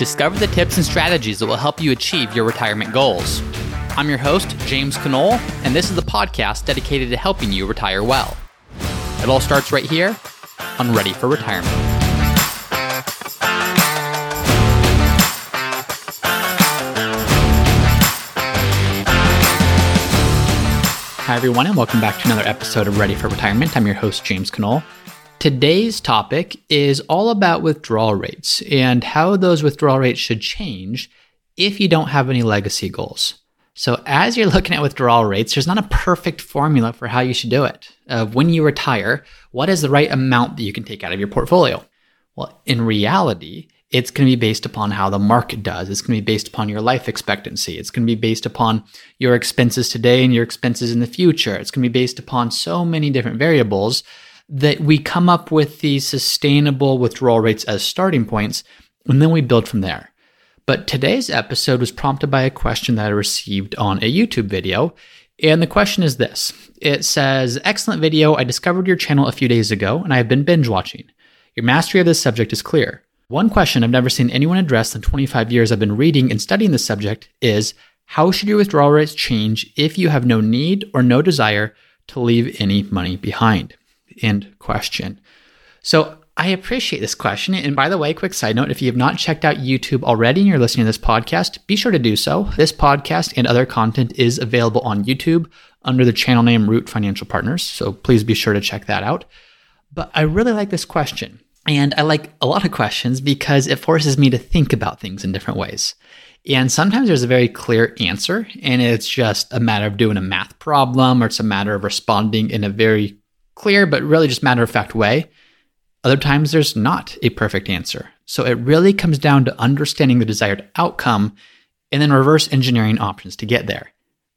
[0.00, 3.42] Discover the tips and strategies that will help you achieve your retirement goals.
[3.98, 8.02] I'm your host, James Knoll, and this is the podcast dedicated to helping you retire
[8.02, 8.34] well.
[9.22, 10.16] It all starts right here
[10.78, 11.68] on Ready for Retirement.
[21.26, 23.76] Hi, everyone, and welcome back to another episode of Ready for Retirement.
[23.76, 24.82] I'm your host, James Knoll.
[25.40, 31.10] Today's topic is all about withdrawal rates and how those withdrawal rates should change
[31.56, 33.38] if you don't have any legacy goals.
[33.72, 37.32] So, as you're looking at withdrawal rates, there's not a perfect formula for how you
[37.32, 37.88] should do it.
[38.06, 41.18] Uh, when you retire, what is the right amount that you can take out of
[41.18, 41.82] your portfolio?
[42.36, 45.88] Well, in reality, it's going to be based upon how the market does.
[45.88, 47.78] It's going to be based upon your life expectancy.
[47.78, 48.84] It's going to be based upon
[49.18, 51.56] your expenses today and your expenses in the future.
[51.56, 54.02] It's going to be based upon so many different variables
[54.50, 58.64] that we come up with these sustainable withdrawal rates as starting points,
[59.06, 60.10] and then we build from there.
[60.66, 64.94] But today's episode was prompted by a question that I received on a YouTube video.
[65.42, 68.34] And the question is this It says, Excellent video.
[68.34, 71.04] I discovered your channel a few days ago, and I have been binge watching.
[71.54, 73.04] Your mastery of this subject is clear.
[73.28, 76.72] One question I've never seen anyone address in 25 years I've been reading and studying
[76.72, 77.74] this subject is
[78.06, 81.74] how should your withdrawal rates change if you have no need or no desire
[82.08, 83.76] to leave any money behind?
[84.22, 85.20] End question.
[85.82, 87.54] So I appreciate this question.
[87.54, 90.40] And by the way, quick side note if you have not checked out YouTube already
[90.40, 92.44] and you're listening to this podcast, be sure to do so.
[92.56, 95.50] This podcast and other content is available on YouTube
[95.82, 97.62] under the channel name Root Financial Partners.
[97.62, 99.24] So please be sure to check that out.
[99.92, 101.40] But I really like this question.
[101.66, 105.24] And I like a lot of questions because it forces me to think about things
[105.24, 105.94] in different ways.
[106.48, 110.22] And sometimes there's a very clear answer, and it's just a matter of doing a
[110.22, 113.18] math problem or it's a matter of responding in a very
[113.60, 115.28] clear but really just matter of fact way.
[116.02, 118.08] Other times there's not a perfect answer.
[118.24, 121.36] So it really comes down to understanding the desired outcome
[121.92, 123.92] and then reverse engineering options to get there.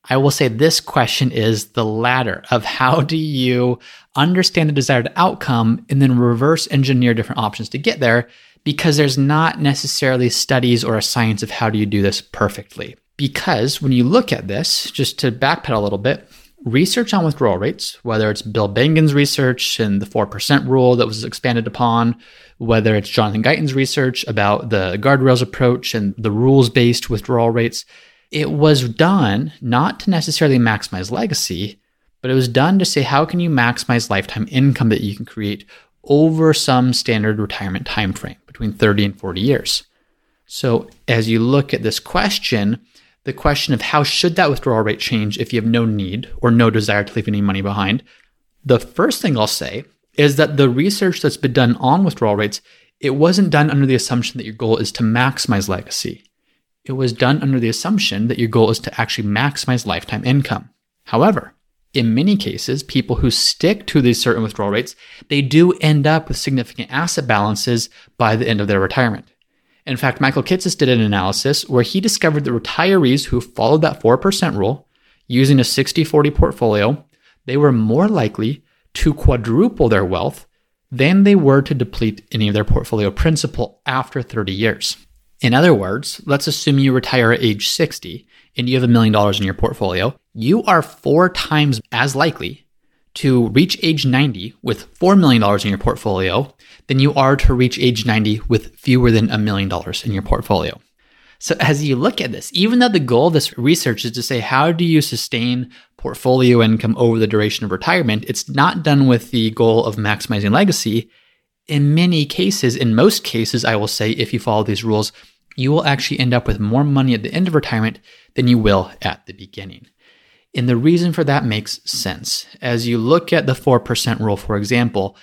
[0.10, 3.80] I will say this question is the latter of how do you
[4.18, 8.28] understand the desired outcome and then reverse engineer different options to get there
[8.66, 12.98] because there's not necessarily studies or a science of how do you do this perfectly.
[13.16, 16.28] Because when you look at this, just to backpedal a little bit,
[16.66, 21.24] research on withdrawal rates, whether it's Bill Bengen's research and the 4% rule that was
[21.24, 22.16] expanded upon,
[22.58, 27.86] whether it's Jonathan Guyton's research about the guardrails approach and the rules based withdrawal rates,
[28.32, 31.80] it was done not to necessarily maximize legacy,
[32.22, 35.26] but it was done to say how can you maximize lifetime income that you can
[35.26, 35.66] create
[36.06, 39.84] over some standard retirement time frame between 30 and 40 years.
[40.46, 42.82] So as you look at this question,
[43.26, 46.52] the question of how should that withdrawal rate change if you have no need or
[46.52, 48.04] no desire to leave any money behind,
[48.66, 49.86] the first thing I'll say
[50.18, 52.62] is that the research that's been done on withdrawal rates,
[53.00, 56.24] it wasn't done under the assumption that your goal is to maximize legacy.
[56.86, 60.70] It was done under the assumption that your goal is to actually maximize lifetime income.
[61.06, 61.54] However,
[61.94, 64.96] in many cases, people who stick to these certain withdrawal rates,
[65.30, 69.28] they do end up with significant asset balances by the end of their retirement.
[69.86, 74.02] In fact, Michael Kitces did an analysis where he discovered that retirees who followed that
[74.02, 74.88] 4% rule
[75.28, 77.06] using a 60 40 portfolio,
[77.46, 78.64] they were more likely
[78.94, 80.48] to quadruple their wealth
[80.92, 84.98] than they were to deplete any of their portfolio principal after 30 years.
[85.42, 89.12] In other words, let's assume you retire at age 60 and you have a million
[89.12, 90.16] dollars in your portfolio.
[90.34, 92.63] You are four times as likely
[93.16, 96.54] to reach age 90 with $4 million in your portfolio
[96.88, 100.24] than you are to reach age 90 with fewer than a million dollars in your
[100.24, 100.80] portfolio.
[101.40, 104.24] So, as you look at this, even though the goal of this research is to
[104.24, 105.70] say, how do you sustain
[106.04, 110.52] portfolio income over the duration of retirement, it's not done with the goal of maximizing
[110.52, 111.10] legacy.
[111.68, 115.14] In many cases, in most cases, I will say, if you follow these rules,
[115.56, 118.02] you will actually end up with more money at the end of retirement
[118.36, 119.88] than you will at the beginning.
[120.56, 122.46] And the reason for that makes sense.
[122.62, 125.18] As you look at the 4% rule, for example,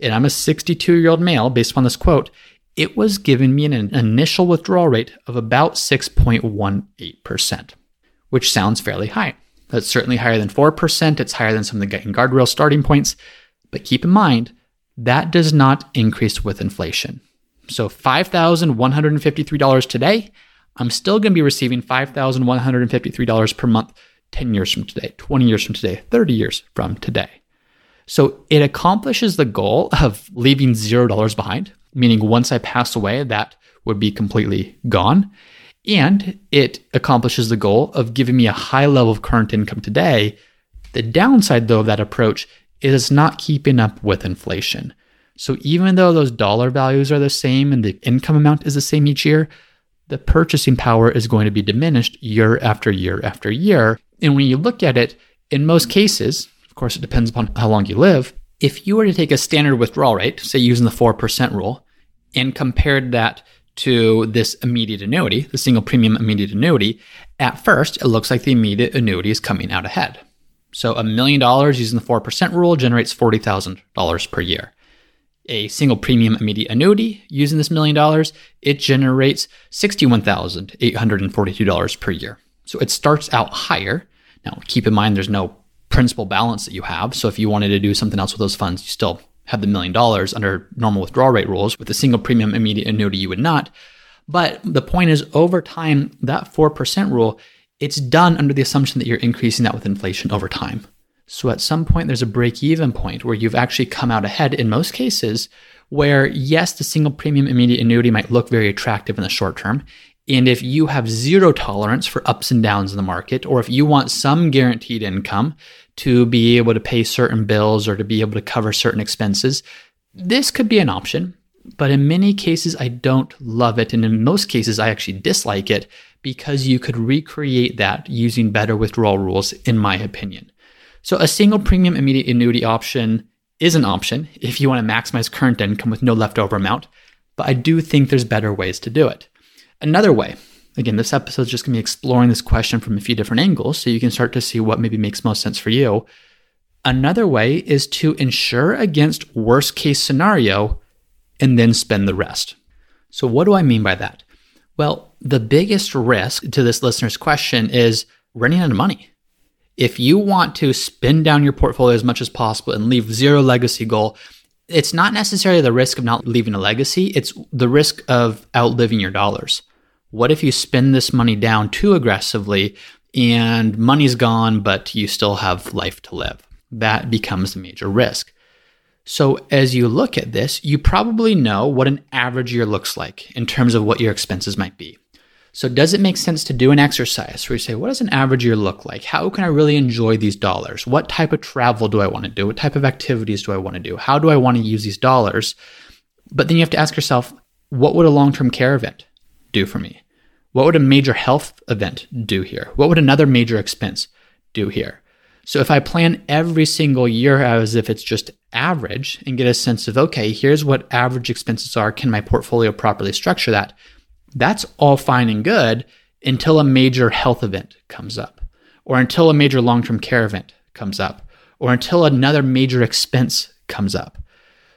[0.00, 2.30] and I'm a 62 year old male based on this quote,
[2.76, 7.70] it was giving me an initial withdrawal rate of about 6.18%,
[8.30, 9.34] which sounds fairly high.
[9.68, 11.20] That's certainly higher than 4%.
[11.20, 13.16] It's higher than some of the guardrail starting points.
[13.70, 14.52] But keep in mind,
[14.96, 17.20] that does not increase with inflation.
[17.68, 20.32] So $5,153 today
[20.76, 23.92] I'm still going to be receiving $5,153 per month
[24.32, 27.42] 10 years from today, 20 years from today, 30 years from today.
[28.06, 33.56] So it accomplishes the goal of leaving $0 behind, meaning once I pass away, that
[33.84, 35.30] would be completely gone.
[35.86, 40.38] And it accomplishes the goal of giving me a high level of current income today.
[40.92, 42.48] The downside, though, of that approach
[42.80, 44.94] is not keeping up with inflation.
[45.36, 48.80] So even though those dollar values are the same and the income amount is the
[48.80, 49.48] same each year,
[50.08, 53.98] the purchasing power is going to be diminished year after year after year.
[54.22, 55.16] And when you look at it,
[55.50, 58.34] in most cases, of course, it depends upon how long you live.
[58.58, 61.86] If you were to take a standard withdrawal rate, say using the 4% rule,
[62.34, 63.42] and compared that
[63.76, 67.00] to this immediate annuity, the single premium immediate annuity,
[67.38, 70.18] at first, it looks like the immediate annuity is coming out ahead.
[70.72, 74.72] So a million dollars using the 4% rule generates $40,000 per year
[75.46, 78.32] a single premium immediate annuity using this million dollars,
[78.62, 82.38] it generates $61,842 per year.
[82.64, 84.08] So it starts out higher.
[84.44, 85.56] Now, keep in mind there's no
[85.88, 87.14] principal balance that you have.
[87.14, 89.66] So if you wanted to do something else with those funds, you still have the
[89.66, 91.78] million dollars under normal withdrawal rate rules.
[91.78, 93.70] With a single premium immediate annuity, you would not.
[94.26, 97.38] But the point is, over time, that 4% rule,
[97.78, 100.86] it's done under the assumption that you're increasing that with inflation over time.
[101.26, 104.54] So at some point, there's a break even point where you've actually come out ahead
[104.54, 105.48] in most cases,
[105.88, 109.84] where yes, the single premium immediate annuity might look very attractive in the short term.
[110.26, 113.68] And if you have zero tolerance for ups and downs in the market, or if
[113.68, 115.54] you want some guaranteed income
[115.96, 119.62] to be able to pay certain bills or to be able to cover certain expenses,
[120.14, 121.36] this could be an option.
[121.76, 123.92] But in many cases, I don't love it.
[123.92, 125.86] And in most cases, I actually dislike it
[126.22, 130.50] because you could recreate that using better withdrawal rules, in my opinion.
[131.02, 133.28] So a single premium immediate annuity option
[133.60, 136.86] is an option if you want to maximize current income with no leftover amount,
[137.36, 139.28] but I do think there's better ways to do it.
[139.84, 140.34] Another way,
[140.78, 143.40] again, this episode is just going to be exploring this question from a few different
[143.40, 146.06] angles so you can start to see what maybe makes most sense for you.
[146.84, 150.80] Another way is to insure against worst case scenario
[151.38, 152.56] and then spend the rest.
[153.10, 154.22] So what do I mean by that?
[154.78, 159.10] Well, the biggest risk to this listener's question is running out of money
[159.76, 163.42] if you want to spin down your portfolio as much as possible and leave zero
[163.42, 164.16] legacy goal,
[164.68, 169.00] it's not necessarily the risk of not leaving a legacy, it's the risk of outliving
[169.00, 169.62] your dollars.
[170.14, 172.76] What if you spend this money down too aggressively
[173.16, 176.46] and money's gone, but you still have life to live?
[176.70, 178.32] That becomes a major risk.
[179.04, 183.32] So, as you look at this, you probably know what an average year looks like
[183.32, 184.96] in terms of what your expenses might be.
[185.50, 188.10] So, does it make sense to do an exercise where you say, what does an
[188.10, 189.02] average year look like?
[189.02, 190.86] How can I really enjoy these dollars?
[190.86, 192.46] What type of travel do I want to do?
[192.46, 193.96] What type of activities do I want to do?
[193.96, 195.56] How do I want to use these dollars?
[196.30, 197.34] But then you have to ask yourself,
[197.70, 199.06] what would a long term care event
[199.50, 200.02] do for me?
[200.54, 202.70] What would a major health event do here?
[202.76, 204.06] What would another major expense
[204.52, 205.00] do here?
[205.44, 209.52] So if I plan every single year as if it's just average and get a
[209.52, 213.72] sense of, okay, here's what average expenses are, can my portfolio properly structure that?
[214.32, 215.86] That's all fine and good
[216.24, 218.40] until a major health event comes up,
[218.84, 223.52] or until a major long term care event comes up, or until another major expense
[223.66, 224.18] comes up.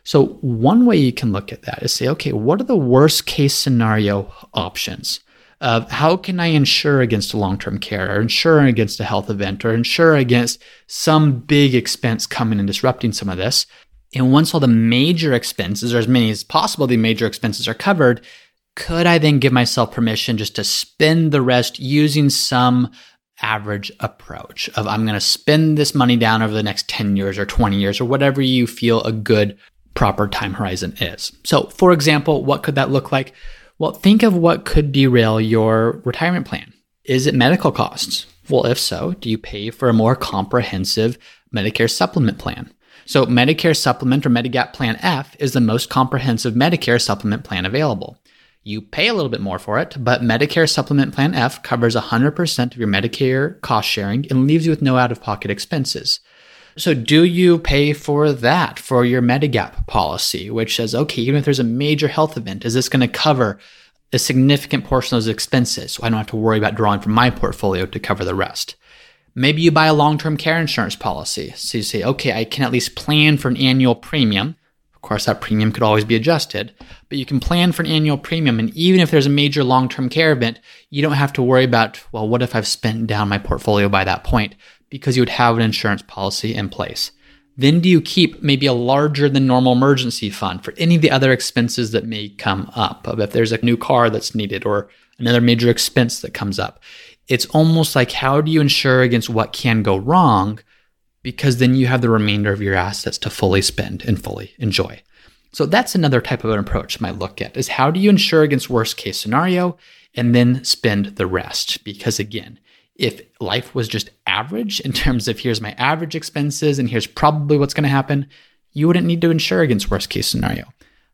[0.03, 3.27] So, one way you can look at that is say, okay, what are the worst
[3.27, 5.19] case scenario options?
[5.59, 9.29] Of how can I insure against a long term care, or insure against a health
[9.29, 13.65] event, or insure against some big expense coming and disrupting some of this?
[14.13, 17.73] And once all the major expenses, or as many as possible, the major expenses are
[17.73, 18.21] covered,
[18.75, 22.91] could I then give myself permission just to spend the rest using some
[23.41, 27.37] average approach of I'm going to spend this money down over the next 10 years
[27.37, 29.57] or 20 years or whatever you feel a good
[29.93, 31.31] proper time horizon is.
[31.43, 33.33] So, for example, what could that look like?
[33.79, 36.73] Well, think of what could derail your retirement plan.
[37.03, 38.25] Is it medical costs?
[38.49, 41.17] Well, if so, do you pay for a more comprehensive
[41.55, 42.73] Medicare supplement plan?
[43.05, 48.19] So, Medicare Supplement or Medigap Plan F is the most comprehensive Medicare supplement plan available.
[48.63, 52.71] You pay a little bit more for it, but Medicare Supplement Plan F covers 100%
[52.73, 56.19] of your Medicare cost sharing and leaves you with no out of pocket expenses.
[56.77, 61.45] So, do you pay for that for your Medigap policy, which says, okay, even if
[61.45, 63.57] there's a major health event, is this going to cover
[64.13, 67.13] a significant portion of those expenses so I don't have to worry about drawing from
[67.13, 68.75] my portfolio to cover the rest?
[69.33, 71.51] Maybe you buy a long term care insurance policy.
[71.55, 74.55] So you say, okay, I can at least plan for an annual premium
[74.97, 76.73] of course, that premium could always be adjusted,
[77.07, 78.57] but you can plan for an annual premium.
[78.57, 81.63] And even if there's a major long term care event, you don't have to worry
[81.63, 84.55] about, well, what if I've spent down my portfolio by that point?
[84.89, 87.11] Because you would have an insurance policy in place.
[87.57, 91.11] Then do you keep maybe a larger than normal emergency fund for any of the
[91.11, 93.07] other expenses that may come up?
[93.07, 94.89] If there's a new car that's needed or
[95.19, 96.81] another major expense that comes up.
[97.27, 100.59] It's almost like how do you insure against what can go wrong
[101.23, 105.01] because then you have the remainder of your assets to fully spend and fully enjoy.
[105.51, 108.09] So that's another type of an approach I might look at is how do you
[108.09, 109.77] insure against worst case scenario
[110.13, 111.83] and then spend the rest?
[111.83, 112.59] Because again,
[112.97, 117.57] if life was just average in terms of here's my average expenses and here's probably
[117.57, 118.27] what's going to happen,
[118.73, 120.65] you wouldn't need to insure against worst case scenario.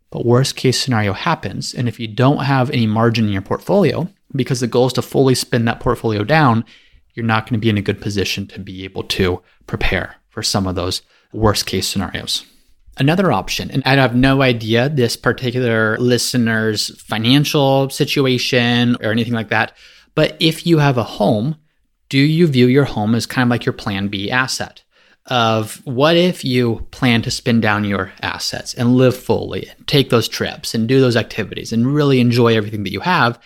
[0.09, 1.73] But worst case scenario happens.
[1.73, 5.01] And if you don't have any margin in your portfolio, because the goal is to
[5.01, 6.65] fully spin that portfolio down,
[7.13, 10.43] you're not going to be in a good position to be able to prepare for
[10.43, 12.45] some of those worst case scenarios.
[12.97, 19.49] Another option, and I have no idea this particular listener's financial situation or anything like
[19.49, 19.75] that,
[20.13, 21.55] but if you have a home,
[22.13, 24.83] do you view your home as kind of like your plan B asset?
[25.25, 30.27] Of what if you plan to spin down your assets and live fully, take those
[30.27, 33.39] trips and do those activities and really enjoy everything that you have?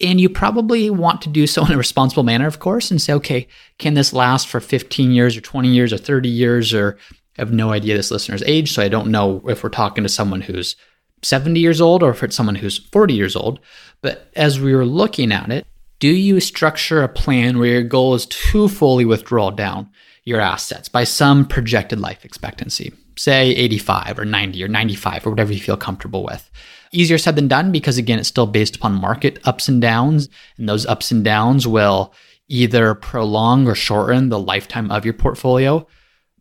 [0.00, 3.12] And you probably want to do so in a responsible manner, of course, and say,
[3.12, 3.46] okay,
[3.78, 6.74] can this last for 15 years or 20 years or 30 years?
[6.74, 6.98] Or
[7.38, 10.08] I have no idea this listener's age, so I don't know if we're talking to
[10.08, 10.74] someone who's
[11.22, 13.60] 70 years old or if it's someone who's 40 years old.
[14.02, 18.14] But as we were looking at it, do you structure a plan where your goal
[18.14, 19.90] is to fully withdraw down
[20.24, 25.52] your assets by some projected life expectancy, say 85 or 90 or 95 or whatever
[25.52, 26.50] you feel comfortable with?
[26.92, 30.28] Easier said than done because, again, it's still based upon market ups and downs.
[30.56, 32.14] And those ups and downs will
[32.48, 35.86] either prolong or shorten the lifetime of your portfolio.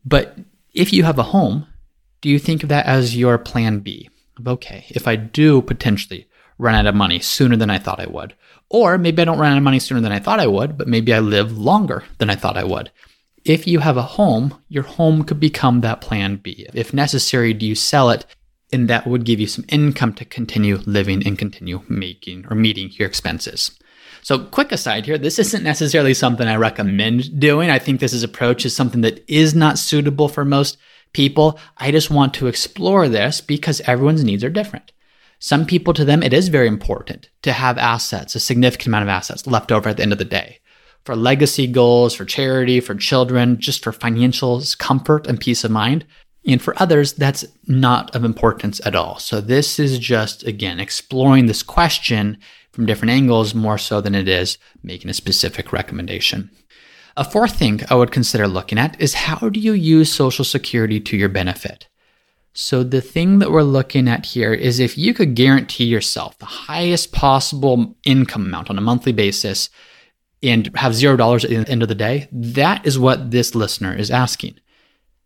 [0.06, 0.38] But
[0.74, 1.68] if you have a home,
[2.22, 4.10] do you think of that as your plan B?
[4.46, 8.34] Okay, if I do potentially run out of money sooner than I thought I would,
[8.70, 10.88] or maybe I don't run out of money sooner than I thought I would, but
[10.88, 12.92] maybe I live longer than I thought I would.
[13.46, 16.68] If you have a home, your home could become that plan B.
[16.74, 18.26] If necessary, do you sell it
[18.72, 22.90] and that would give you some income to continue living and continue making or meeting
[22.94, 23.72] your expenses.
[24.22, 27.70] So, quick aside here, this isn't necessarily something I recommend doing.
[27.70, 30.78] I think this is approach is something that is not suitable for most
[31.14, 31.60] people.
[31.78, 34.92] I just want to explore this because everyone's needs are different.
[35.40, 39.10] Some people, to them, it is very important to have assets, a significant amount of
[39.10, 40.60] assets left over at the end of the day
[41.08, 46.06] for legacy goals, for charity, for children, just for financial comfort and peace of mind.
[46.46, 49.18] And for others, that's not of importance at all.
[49.18, 52.38] So this is just, again, exploring this question
[52.74, 56.52] from different angles more so than it is making a specific recommendation.
[57.16, 61.00] A fourth thing I would consider looking at is how do you use Social Security
[61.00, 61.88] to your benefit?
[62.60, 66.48] So, the thing that we're looking at here is if you could guarantee yourself the
[66.48, 69.70] highest possible income amount on a monthly basis
[70.42, 73.94] and have zero dollars at the end of the day, that is what this listener
[73.94, 74.56] is asking.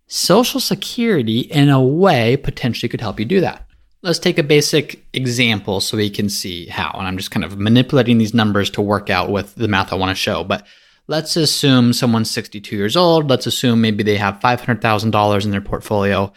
[0.08, 3.66] Social Security, in a way, potentially could help you do that.
[4.02, 6.92] Let's take a basic example so we can see how.
[6.98, 9.96] And I'm just kind of manipulating these numbers to work out with the math I
[9.96, 10.44] want to show.
[10.44, 10.68] But
[11.08, 13.30] let's assume someone's 62 years old.
[13.30, 16.34] Let's assume maybe they have $500,000 in their portfolio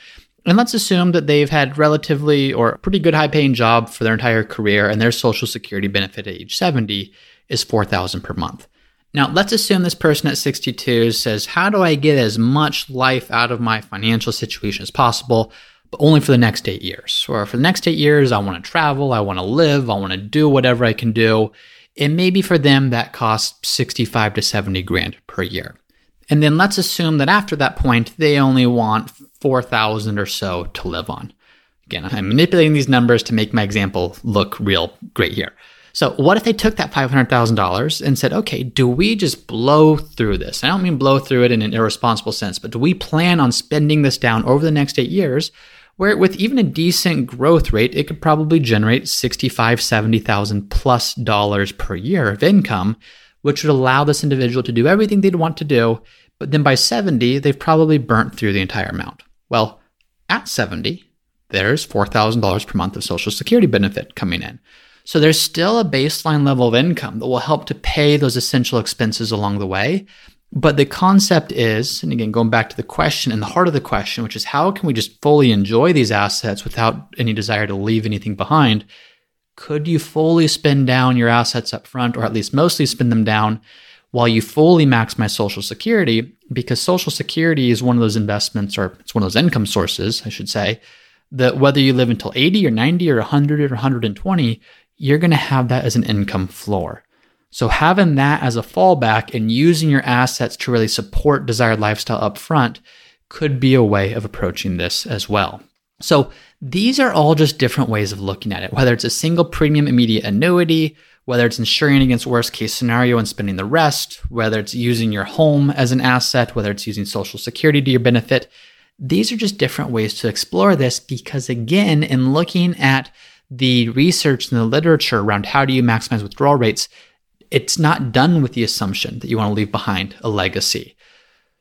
[0.46, 4.12] and let's assume that they've had relatively or pretty good high paying job for their
[4.12, 7.12] entire career and their social security benefit at age 70
[7.48, 8.66] is 4000 per month.
[9.14, 13.30] Now, let's assume this person at 62 says, How do I get as much life
[13.30, 15.52] out of my financial situation as possible,
[15.90, 17.24] but only for the next eight years?
[17.28, 19.94] Or for the next eight years, I want to travel, I want to live, I
[19.94, 21.52] want to do whatever I can do.
[21.96, 25.76] And maybe for them, that costs 65 to 70 grand per year.
[26.28, 29.12] And then let's assume that after that point, they only want
[29.44, 31.30] 4,000 or so to live on.
[31.84, 35.52] Again, I'm manipulating these numbers to make my example look real great here.
[35.92, 40.38] So, what if they took that $500,000 and said, okay, do we just blow through
[40.38, 40.64] this?
[40.64, 43.52] I don't mean blow through it in an irresponsible sense, but do we plan on
[43.52, 45.52] spending this down over the next eight years?
[45.96, 51.70] Where with even a decent growth rate, it could probably generate 65, 70,000 plus dollars
[51.70, 52.96] per year of income,
[53.42, 56.00] which would allow this individual to do everything they'd want to do.
[56.40, 59.22] But then by 70, they've probably burnt through the entire amount.
[59.48, 59.80] Well,
[60.28, 61.04] at 70,
[61.50, 64.58] there's $4,000 per month of Social Security benefit coming in.
[65.04, 68.78] So there's still a baseline level of income that will help to pay those essential
[68.78, 70.06] expenses along the way.
[70.50, 73.74] But the concept is, and again, going back to the question and the heart of
[73.74, 77.66] the question, which is how can we just fully enjoy these assets without any desire
[77.66, 78.84] to leave anything behind?
[79.56, 83.24] Could you fully spend down your assets up front, or at least mostly spend them
[83.24, 83.60] down
[84.14, 88.96] while you fully maximize Social Security, because Social Security is one of those investments, or
[89.00, 90.80] it's one of those income sources, I should say,
[91.32, 94.60] that whether you live until 80 or 90 or 100 or 120,
[94.98, 97.02] you're going to have that as an income floor.
[97.50, 102.22] So having that as a fallback and using your assets to really support desired lifestyle
[102.22, 102.80] up front
[103.28, 105.60] could be a way of approaching this as well.
[106.00, 106.30] So
[106.62, 109.88] these are all just different ways of looking at it, whether it's a single premium
[109.88, 114.74] immediate annuity, whether it's insuring against worst case scenario and spending the rest, whether it's
[114.74, 118.50] using your home as an asset, whether it's using social security to your benefit.
[118.98, 123.10] These are just different ways to explore this because again, in looking at
[123.50, 126.88] the research and the literature around how do you maximize withdrawal rates,
[127.50, 130.96] it's not done with the assumption that you want to leave behind a legacy.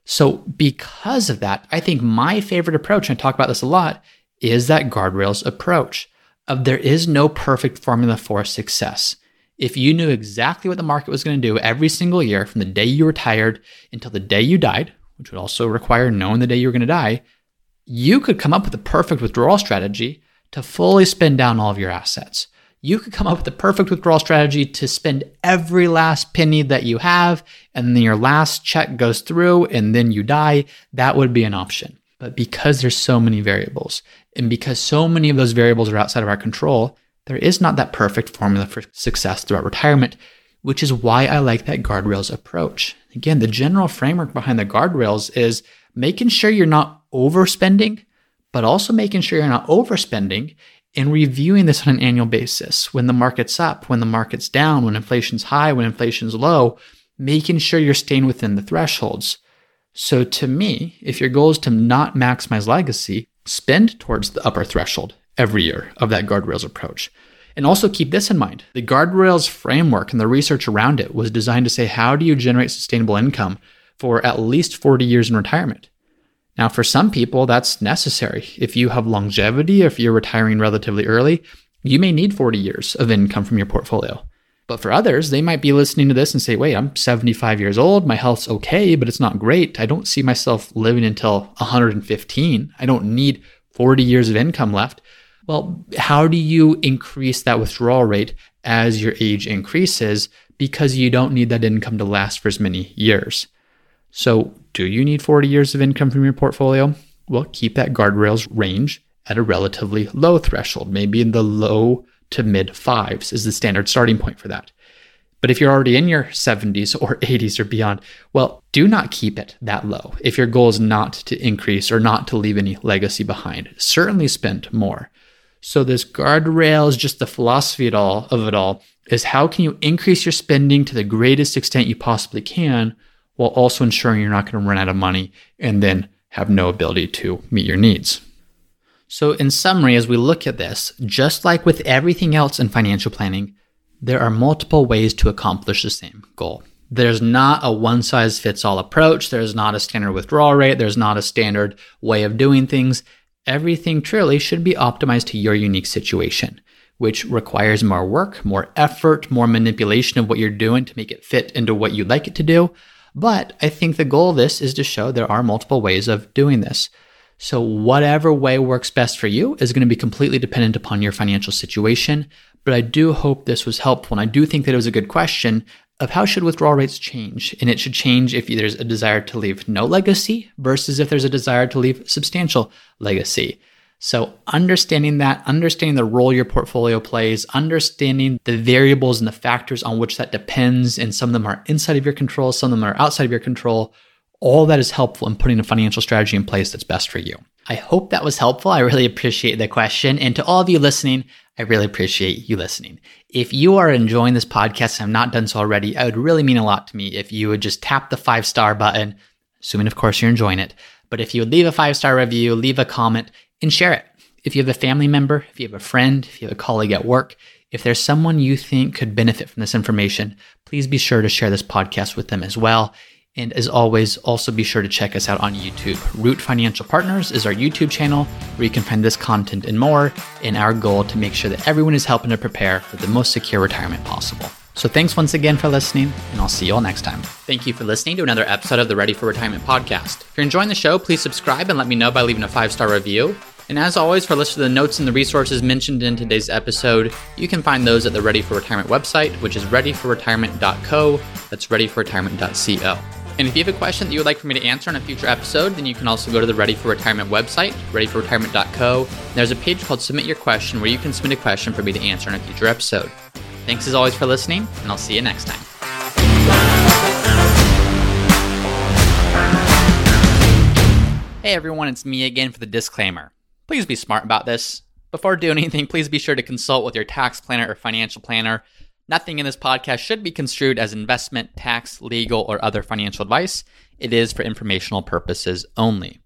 [0.06, 3.68] So, because of that, I think my favorite approach, and I talk about this a
[3.68, 4.04] lot,
[4.42, 6.10] is that guardrails approach
[6.48, 9.16] of there is no perfect formula for success
[9.58, 12.60] if you knew exactly what the market was going to do every single year from
[12.60, 13.62] the day you retired
[13.92, 16.82] until the day you died, which would also require knowing the day you were going
[16.82, 17.22] to die,
[17.86, 21.80] you could come up with the perfect withdrawal strategy to fully spend down all of
[21.80, 22.48] your assets.
[22.82, 26.84] You could come up with the perfect withdrawal strategy to spend every last penny that
[26.84, 30.66] you have, and then your last check goes through, and then you die.
[30.92, 31.98] That would be an option.
[32.20, 34.02] But because there's so many variables,
[34.36, 37.76] and because so many of those variables are outside of our control, there is not
[37.78, 40.18] that perfect formula for success throughout retirement,
[40.62, 42.96] which is why I like that guardrails approach.
[43.16, 45.64] Again, the general framework behind the guardrails is
[45.96, 48.06] making sure you're not overspending,
[48.52, 50.56] but also making sure you're not overspending
[50.96, 52.94] and reviewing this on an annual basis.
[52.94, 56.78] When the market's up, when the market's down, when inflation's high, when inflation's low,
[57.18, 59.38] making sure you're staying within the thresholds.
[59.94, 64.64] So to me, if your goal is to not maximize legacy, spend towards the upper
[64.64, 67.12] threshold every year of that guardrails approach.
[67.56, 71.32] And also keep this in mind the guardrails framework and the research around it was
[71.32, 73.60] designed to say, how do you generate sustainable income
[73.98, 75.90] for at least 40 years in retirement?
[76.58, 78.48] Now, for some people, that's necessary.
[78.58, 81.44] If you have longevity, if you're retiring relatively early,
[81.82, 84.24] you may need 40 years of income from your portfolio.
[84.68, 87.78] But for others, they might be listening to this and say, wait, I'm 75 years
[87.78, 88.08] old.
[88.08, 89.80] My health's okay, but it's not great.
[89.80, 92.74] I don't see myself living until 115.
[92.80, 93.44] I don't need
[93.74, 95.02] 40 years of income left.
[95.48, 101.34] Well, how do you increase that withdrawal rate as your age increases because you don't
[101.34, 103.48] need that income to last for as many years?
[104.12, 106.94] So, do you need 40 years of income from your portfolio?
[107.28, 112.44] Well, keep that guardrails range at a relatively low threshold, maybe in the low to
[112.44, 114.72] mid fives is the standard starting point for that.
[115.42, 118.02] But if you're already in your 70s or 80s or beyond,
[118.32, 120.14] well, do not keep it that low.
[120.22, 124.28] If your goal is not to increase or not to leave any legacy behind, certainly
[124.28, 125.10] spend more.
[125.66, 129.78] So this guardrails, just the philosophy at all of it all, is how can you
[129.82, 132.98] increase your spending to the greatest extent you possibly can,
[133.38, 136.68] while also ensuring you're not going to run out of money and then have no
[136.68, 138.20] ability to meet your needs.
[139.08, 143.12] So, in summary, as we look at this, just like with everything else in financial
[143.12, 143.56] planning,
[144.02, 146.64] there are multiple ways to accomplish the same goal.
[146.92, 149.30] There's not a one size fits all approach.
[149.30, 150.78] There's not a standard withdrawal rate.
[150.78, 153.02] There's not a standard way of doing things.
[153.46, 156.62] Everything truly should be optimized to your unique situation,
[156.98, 161.26] which requires more work, more effort, more manipulation of what you're doing to make it
[161.26, 162.72] fit into what you'd like it to do.
[163.14, 166.34] But I think the goal of this is to show there are multiple ways of
[166.34, 166.90] doing this.
[167.38, 171.12] So, whatever way works best for you is going to be completely dependent upon your
[171.12, 172.30] financial situation.
[172.64, 174.18] But I do hope this was helpful.
[174.18, 175.66] And I do think that it was a good question
[176.00, 177.56] of how should withdrawal rates change?
[177.62, 181.24] And it should change if there's a desire to leave no legacy versus if there's
[181.24, 183.60] a desire to leave substantial legacy.
[184.00, 189.82] So, understanding that, understanding the role your portfolio plays, understanding the variables and the factors
[189.82, 192.78] on which that depends, and some of them are inside of your control, some of
[192.78, 193.94] them are outside of your control,
[194.42, 197.38] all that is helpful in putting a financial strategy in place that's best for you.
[197.68, 198.72] I hope that was helpful.
[198.72, 200.20] I really appreciate the question.
[200.20, 201.26] And to all of you listening,
[201.58, 203.00] I really appreciate you listening.
[203.30, 206.44] If you are enjoying this podcast and have not done so already, it would really
[206.44, 209.16] mean a lot to me if you would just tap the five star button,
[209.62, 210.74] assuming, of course, you're enjoying it.
[211.10, 214.06] But if you would leave a five star review, leave a comment, and share it.
[214.44, 216.60] If you have a family member, if you have a friend, if you have a
[216.60, 217.38] colleague at work,
[217.72, 221.50] if there's someone you think could benefit from this information, please be sure to share
[221.50, 222.94] this podcast with them as well.
[223.36, 226.00] And as always, also be sure to check us out on YouTube.
[226.24, 230.14] Root Financial Partners is our YouTube channel where you can find this content and more
[230.44, 233.32] in our goal to make sure that everyone is helping to prepare for the most
[233.32, 234.46] secure retirement possible.
[234.76, 237.22] So thanks once again for listening, and I'll see you all next time.
[237.22, 240.22] Thank you for listening to another episode of the Ready for Retirement podcast.
[240.22, 242.72] If you're enjoying the show, please subscribe and let me know by leaving a five
[242.72, 243.36] star review.
[243.70, 246.50] And as always, for a list of the notes and the resources mentioned in today's
[246.50, 251.18] episode, you can find those at the Ready for Retirement website, which is readyforretirement.co.
[251.50, 253.23] That's readyforretirement.co.
[253.40, 254.96] And if you have a question that you would like for me to answer in
[254.96, 259.08] a future episode, then you can also go to the Ready for Retirement website, readyforretirement.co.
[259.34, 261.92] There's a page called Submit Your Question where you can submit a question for me
[261.94, 263.12] to answer in a future episode.
[263.66, 265.60] Thanks as always for listening, and I'll see you next time.
[271.42, 273.34] Hey everyone, it's me again for the disclaimer.
[273.68, 274.84] Please be smart about this.
[275.12, 278.64] Before doing anything, please be sure to consult with your tax planner or financial planner
[279.10, 283.64] Nothing in this podcast should be construed as investment, tax, legal, or other financial advice.
[284.00, 286.23] It is for informational purposes only.